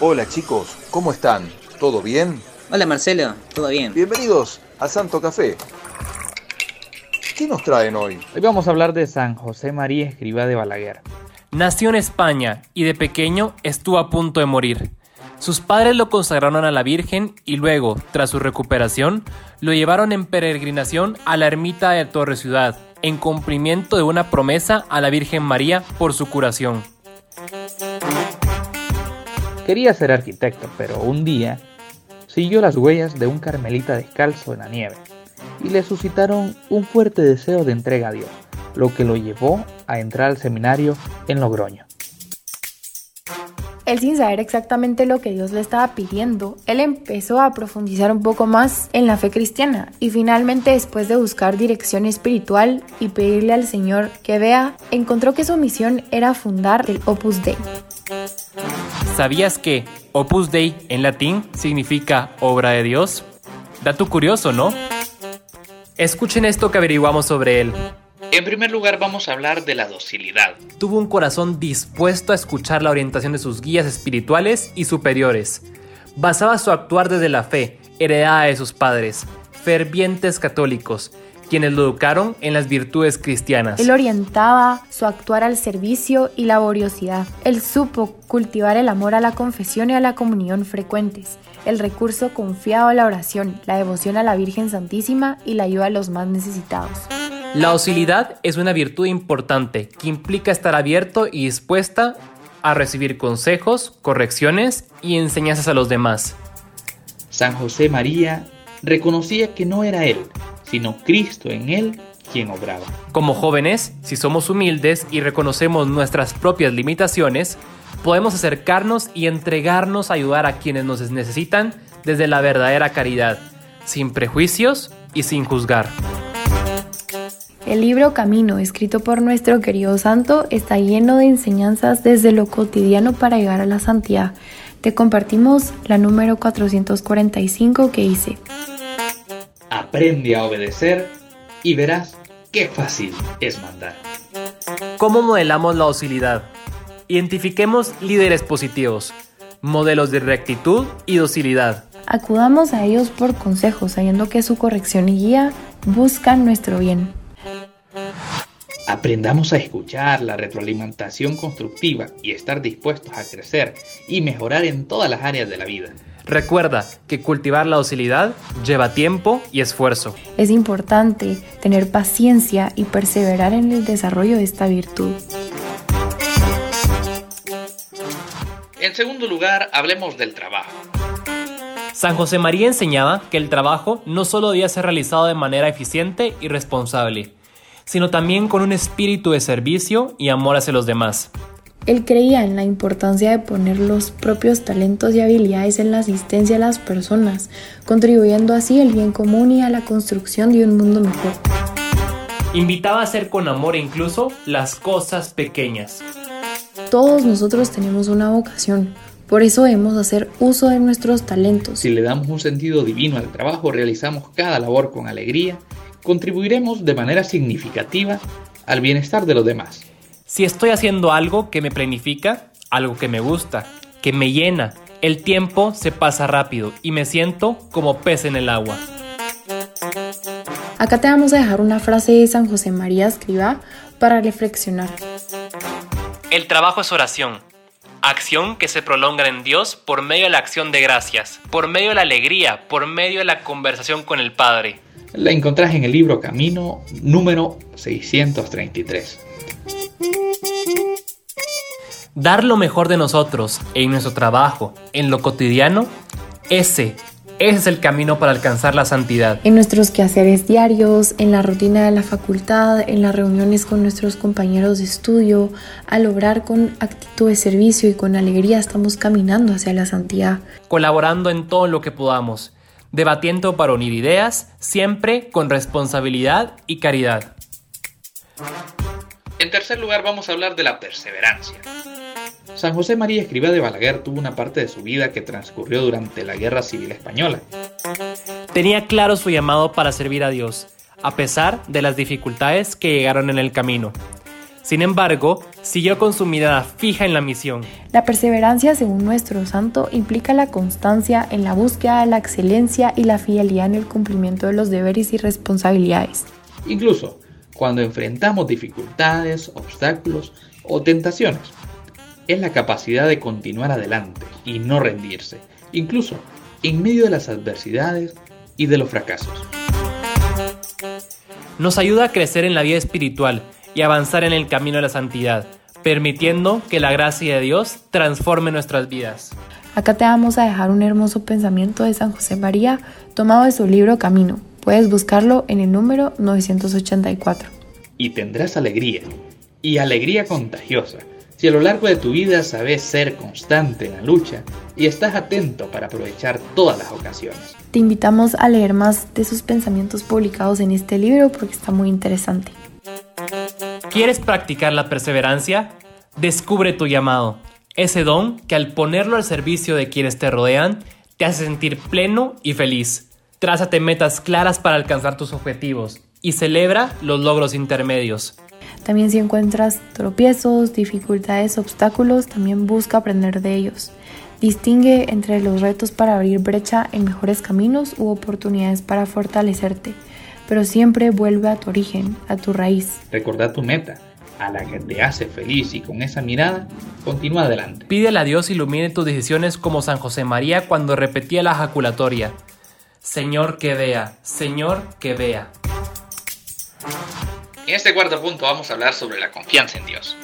[0.00, 1.48] Hola chicos, ¿cómo están?
[1.78, 2.40] ¿Todo bien?
[2.72, 3.94] Hola Marcelo, ¿todo bien?
[3.94, 5.56] Bienvenidos a Santo Café.
[7.38, 8.18] ¿Qué nos traen hoy?
[8.34, 11.00] Hoy vamos a hablar de San José María Escriba de Balaguer.
[11.52, 14.90] Nació en España y de pequeño estuvo a punto de morir.
[15.38, 19.22] Sus padres lo consagraron a la Virgen y luego, tras su recuperación,
[19.60, 24.86] lo llevaron en peregrinación a la ermita de Torre Ciudad, en cumplimiento de una promesa
[24.88, 26.82] a la Virgen María por su curación.
[29.66, 31.58] Quería ser arquitecto, pero un día
[32.26, 34.96] siguió las huellas de un carmelita descalzo en la nieve
[35.62, 38.28] y le suscitaron un fuerte deseo de entrega a Dios,
[38.74, 40.96] lo que lo llevó a entrar al seminario
[41.28, 41.86] en Logroño.
[43.86, 48.22] Él sin saber exactamente lo que Dios le estaba pidiendo, él empezó a profundizar un
[48.22, 53.52] poco más en la fe cristiana y finalmente después de buscar dirección espiritual y pedirle
[53.52, 57.56] al Señor que vea, encontró que su misión era fundar el Opus Dei.
[59.16, 63.22] ¿Sabías que Opus Dei en latín significa obra de Dios?
[63.84, 64.74] Dato curioso, ¿no?
[65.96, 67.72] Escuchen esto que averiguamos sobre él.
[68.32, 70.56] En primer lugar vamos a hablar de la docilidad.
[70.78, 75.62] Tuvo un corazón dispuesto a escuchar la orientación de sus guías espirituales y superiores.
[76.16, 81.12] Basaba su actuar desde la fe, heredada de sus padres, fervientes católicos,
[81.54, 83.78] quienes lo educaron en las virtudes cristianas.
[83.78, 87.28] Él orientaba su actuar al servicio y laboriosidad.
[87.44, 92.34] Él supo cultivar el amor a la confesión y a la comunión frecuentes, el recurso
[92.34, 96.08] confiado a la oración, la devoción a la Virgen Santísima y la ayuda a los
[96.08, 96.90] más necesitados.
[97.54, 102.16] La docilidad es una virtud importante que implica estar abierto y dispuesta
[102.62, 106.34] a recibir consejos, correcciones y enseñanzas a los demás.
[107.30, 108.44] San José María
[108.82, 110.18] reconocía que no era él,
[110.74, 112.00] sino Cristo en él
[112.32, 112.84] quien obraba.
[113.12, 117.58] Como jóvenes, si somos humildes y reconocemos nuestras propias limitaciones,
[118.02, 123.38] podemos acercarnos y entregarnos a ayudar a quienes nos necesitan desde la verdadera caridad,
[123.84, 125.86] sin prejuicios y sin juzgar.
[127.66, 133.12] El libro Camino, escrito por nuestro querido santo, está lleno de enseñanzas desde lo cotidiano
[133.12, 134.32] para llegar a la santidad.
[134.80, 138.38] Te compartimos la número 445 que dice,
[139.74, 141.10] Aprende a obedecer
[141.64, 142.16] y verás
[142.52, 143.96] qué fácil es mandar.
[144.98, 146.44] ¿Cómo modelamos la docilidad?
[147.08, 149.12] Identifiquemos líderes positivos,
[149.62, 151.86] modelos de rectitud y docilidad.
[152.06, 155.52] Acudamos a ellos por consejos, sabiendo que su corrección y guía
[155.86, 157.12] buscan nuestro bien.
[158.86, 163.74] Aprendamos a escuchar la retroalimentación constructiva y estar dispuestos a crecer
[164.06, 165.92] y mejorar en todas las áreas de la vida.
[166.26, 170.14] Recuerda que cultivar la docilidad lleva tiempo y esfuerzo.
[170.38, 175.12] Es importante tener paciencia y perseverar en el desarrollo de esta virtud.
[178.80, 180.70] En segundo lugar, hablemos del trabajo.
[181.92, 186.34] San José María enseñaba que el trabajo no solo debía ser realizado de manera eficiente
[186.40, 187.32] y responsable,
[187.84, 191.30] sino también con un espíritu de servicio y amor hacia los demás.
[191.86, 196.56] Él creía en la importancia de poner los propios talentos y habilidades en la asistencia
[196.56, 197.50] a las personas,
[197.84, 201.32] contribuyendo así al bien común y a la construcción de un mundo mejor.
[202.54, 206.02] Invitaba a hacer con amor incluso las cosas pequeñas.
[206.90, 208.94] Todos nosotros tenemos una vocación,
[209.28, 211.80] por eso debemos hacer uso de nuestros talentos.
[211.80, 215.58] Si le damos un sentido divino al trabajo, realizamos cada labor con alegría,
[216.02, 218.20] contribuiremos de manera significativa
[218.64, 219.83] al bienestar de los demás.
[220.26, 223.66] Si estoy haciendo algo que me planifica, algo que me gusta,
[224.00, 228.48] que me llena, el tiempo se pasa rápido y me siento como pez en el
[228.48, 228.78] agua.
[230.78, 233.60] Acá te vamos a dejar una frase de San José María Escriba
[233.98, 234.88] para reflexionar.
[236.30, 237.40] El trabajo es oración,
[238.00, 241.90] acción que se prolonga en Dios por medio de la acción de gracias, por medio
[241.90, 244.80] de la alegría, por medio de la conversación con el Padre.
[245.12, 249.20] La encontrás en el libro Camino número 633.
[252.16, 255.88] Dar lo mejor de nosotros en nuestro trabajo, en lo cotidiano,
[256.48, 256.94] ese,
[257.40, 259.40] ese es el camino para alcanzar la santidad.
[259.42, 264.14] En nuestros quehaceres diarios, en la rutina de la facultad, en las reuniones con nuestros
[264.14, 265.50] compañeros de estudio,
[265.88, 270.38] al obrar con actitud de servicio y con alegría estamos caminando hacia la santidad.
[270.68, 272.52] Colaborando en todo lo que podamos,
[272.92, 277.34] debatiendo para unir ideas, siempre con responsabilidad y caridad.
[279.40, 281.58] En tercer lugar vamos a hablar de la perseverancia.
[282.56, 286.24] San José María Escribá de Balaguer tuvo una parte de su vida que transcurrió durante
[286.24, 287.40] la Guerra Civil Española.
[288.52, 290.68] Tenía claro su llamado para servir a Dios,
[291.02, 293.92] a pesar de las dificultades que llegaron en el camino.
[294.62, 297.62] Sin embargo, siguió con su mirada fija en la misión.
[297.92, 303.04] La perseverancia, según nuestro santo, implica la constancia en la búsqueda de la excelencia y
[303.04, 306.24] la fidelidad en el cumplimiento de los deberes y responsabilidades.
[306.66, 307.20] Incluso
[307.54, 311.40] cuando enfrentamos dificultades, obstáculos o tentaciones,
[312.28, 315.38] es la capacidad de continuar adelante y no rendirse,
[315.72, 316.16] incluso
[316.62, 318.14] en medio de las adversidades
[318.56, 319.32] y de los fracasos.
[321.58, 323.42] Nos ayuda a crecer en la vida espiritual
[323.74, 325.46] y avanzar en el camino de la santidad,
[325.82, 329.32] permitiendo que la gracia de Dios transforme nuestras vidas.
[329.74, 332.80] Acá te vamos a dejar un hermoso pensamiento de San José María
[333.14, 334.38] tomado de su libro Camino.
[334.60, 337.50] Puedes buscarlo en el número 984.
[337.98, 339.02] Y tendrás alegría,
[339.62, 340.98] y alegría contagiosa,
[341.44, 344.42] si a lo largo de tu vida sabes ser constante en la lucha
[344.76, 347.54] y estás atento para aprovechar todas las ocasiones.
[347.70, 351.90] Te invitamos a leer más de sus pensamientos publicados en este libro porque está muy
[351.90, 352.50] interesante.
[353.90, 355.72] ¿Quieres practicar la perseverancia?
[356.16, 357.36] Descubre tu llamado,
[357.76, 360.82] ese don que al ponerlo al servicio de quienes te rodean,
[361.18, 363.10] te hace sentir pleno y feliz.
[363.38, 368.34] Trázate metas claras para alcanzar tus objetivos y celebra los logros intermedios.
[368.84, 373.90] También si encuentras tropiezos, dificultades, obstáculos, también busca aprender de ellos.
[374.40, 379.94] Distingue entre los retos para abrir brecha en mejores caminos u oportunidades para fortalecerte
[380.48, 383.00] pero siempre vuelve a tu origen, a tu raíz.
[383.10, 383.94] Recordad tu meta,
[384.38, 386.68] a la que te hace feliz y con esa mirada,
[387.04, 387.86] continúa adelante.
[387.86, 392.32] Pídele a Dios ilumine tus decisiones como San José María cuando repetía la ejaculatoria.
[393.00, 395.50] Señor que vea, Señor que vea.
[397.66, 400.16] En este cuarto punto vamos a hablar sobre la confianza en Dios.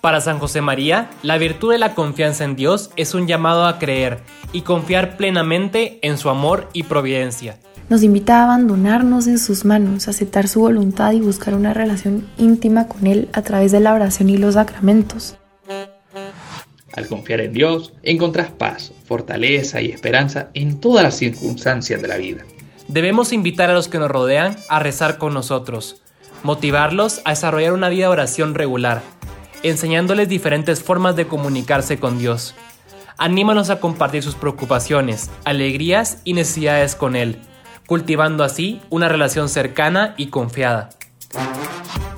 [0.00, 3.78] Para San José María, la virtud de la confianza en Dios es un llamado a
[3.78, 4.20] creer
[4.52, 7.58] y confiar plenamente en su amor y providencia
[7.90, 12.86] nos invita a abandonarnos en sus manos, aceptar su voluntad y buscar una relación íntima
[12.86, 15.36] con Él a través de la oración y los sacramentos.
[16.92, 22.16] Al confiar en Dios, encontrás paz, fortaleza y esperanza en todas las circunstancias de la
[22.16, 22.44] vida.
[22.86, 26.00] Debemos invitar a los que nos rodean a rezar con nosotros,
[26.42, 29.02] motivarlos a desarrollar una vida de oración regular,
[29.62, 32.54] enseñándoles diferentes formas de comunicarse con Dios.
[33.18, 37.38] Anímanos a compartir sus preocupaciones, alegrías y necesidades con Él
[37.90, 40.90] cultivando así una relación cercana y confiada.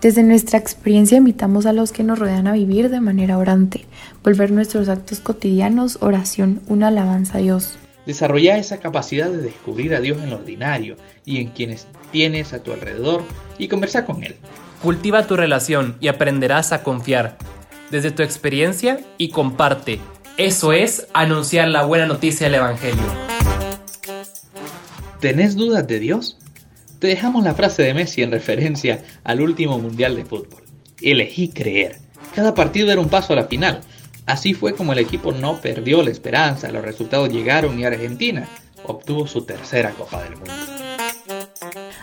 [0.00, 3.84] Desde nuestra experiencia invitamos a los que nos rodean a vivir de manera orante,
[4.22, 7.78] volver nuestros actos cotidianos oración, una alabanza a Dios.
[8.06, 12.62] Desarrolla esa capacidad de descubrir a Dios en lo ordinario y en quienes tienes a
[12.62, 13.22] tu alrededor
[13.58, 14.36] y conversar con Él.
[14.80, 17.36] Cultiva tu relación y aprenderás a confiar
[17.90, 19.98] desde tu experiencia y comparte.
[20.36, 23.02] Eso es anunciar la buena noticia del Evangelio.
[25.20, 26.38] ¿Tenés dudas de Dios?
[26.98, 30.62] Te dejamos la frase de Messi en referencia al último Mundial de Fútbol.
[31.00, 31.98] Elegí creer.
[32.34, 33.80] Cada partido era un paso a la final.
[34.26, 38.48] Así fue como el equipo no perdió la esperanza, los resultados llegaron y Argentina
[38.84, 40.52] obtuvo su tercera Copa del Mundo.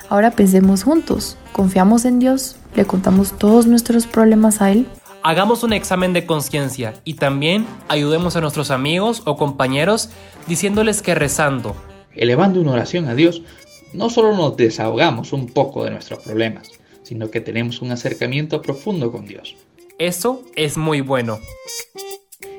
[0.09, 4.87] Ahora pensemos juntos, confiamos en Dios, le contamos todos nuestros problemas a Él.
[5.21, 10.09] Hagamos un examen de conciencia y también ayudemos a nuestros amigos o compañeros
[10.47, 11.75] diciéndoles que rezando,
[12.13, 13.41] elevando una oración a Dios,
[13.93, 16.69] no solo nos desahogamos un poco de nuestros problemas,
[17.03, 19.55] sino que tenemos un acercamiento profundo con Dios.
[19.99, 21.39] Eso es muy bueno.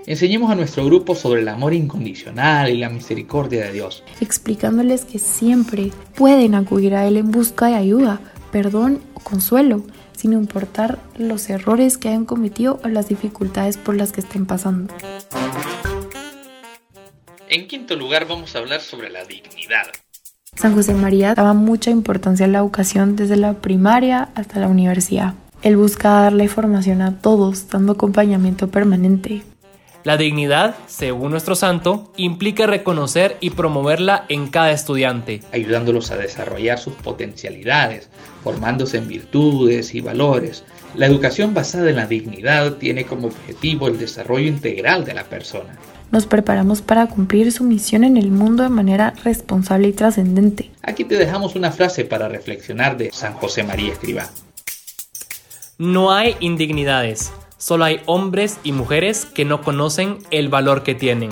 [0.06, 4.02] Enseñemos a nuestro grupo sobre el amor incondicional y la misericordia de Dios.
[4.20, 8.20] Explicándoles que siempre pueden acudir a Él en busca de ayuda,
[8.52, 9.82] perdón o consuelo,
[10.14, 14.92] sin importar los errores que hayan cometido o las dificultades por las que estén pasando.
[17.48, 19.86] En quinto lugar vamos a hablar sobre la dignidad.
[20.54, 25.34] San José María daba mucha importancia a la educación desde la primaria hasta la universidad.
[25.62, 29.42] Él busca darle formación a todos, dando acompañamiento permanente.
[30.04, 36.78] La dignidad, según nuestro santo, implica reconocer y promoverla en cada estudiante, ayudándolos a desarrollar
[36.78, 38.10] sus potencialidades,
[38.42, 40.64] formándose en virtudes y valores.
[40.94, 45.78] La educación basada en la dignidad tiene como objetivo el desarrollo integral de la persona
[46.14, 50.70] nos preparamos para cumplir su misión en el mundo de manera responsable y trascendente.
[50.80, 54.30] Aquí te dejamos una frase para reflexionar de San José María Escribá.
[55.76, 57.32] No hay indignidades,
[57.64, 61.30] solo hay hombres y mujeres que no conocen el valor que tienen.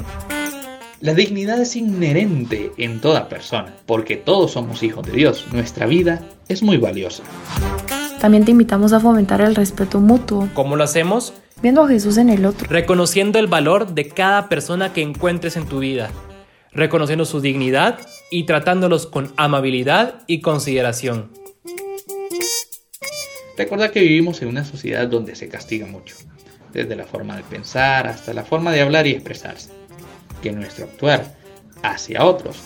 [1.03, 5.45] La dignidad es inherente en toda persona, porque todos somos hijos de Dios.
[5.53, 7.23] Nuestra vida es muy valiosa.
[8.19, 10.49] También te invitamos a fomentar el respeto mutuo.
[10.55, 11.35] ¿Cómo lo hacemos?
[11.61, 12.67] viendo a Jesús en el otro.
[12.69, 16.11] Reconociendo el valor de cada persona que encuentres en tu vida,
[16.73, 21.31] reconociendo su dignidad y tratándolos con amabilidad y consideración.
[23.63, 26.17] Recordad que vivimos en una sociedad donde se castiga mucho,
[26.73, 29.71] desde la forma de pensar hasta la forma de hablar y expresarse.
[30.43, 31.37] Que nuestro actuar
[31.81, 32.57] hacia otros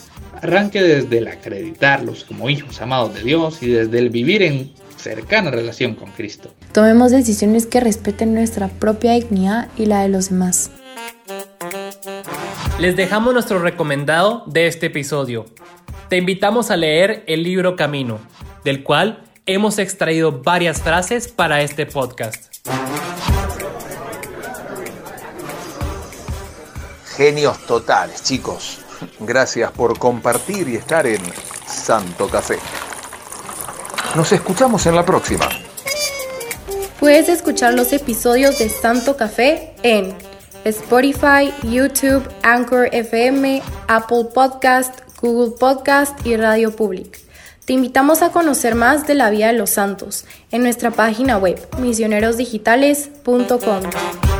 [0.40, 5.50] arranque desde el acreditarlos como hijos amados de Dios y desde el vivir en cercana
[5.50, 6.50] relación con Cristo.
[6.72, 10.70] Tomemos decisiones que respeten nuestra propia dignidad y la de los demás.
[12.80, 15.44] Les dejamos nuestro recomendado de este episodio.
[16.08, 18.18] Te invitamos a leer el libro Camino,
[18.64, 22.52] del cual hemos extraído varias frases para este podcast.
[27.16, 28.80] Genios totales, chicos.
[29.20, 31.20] Gracias por compartir y estar en
[31.66, 32.58] Santo Café.
[34.14, 35.48] Nos escuchamos en la próxima.
[36.98, 40.14] Puedes escuchar los episodios de Santo Café en
[40.64, 47.25] Spotify, YouTube, Anchor FM, Apple Podcast, Google Podcast y Radio Public.
[47.66, 51.58] Te invitamos a conocer más de la vida de los santos en nuestra página web
[51.80, 54.35] misionerosdigitales.com.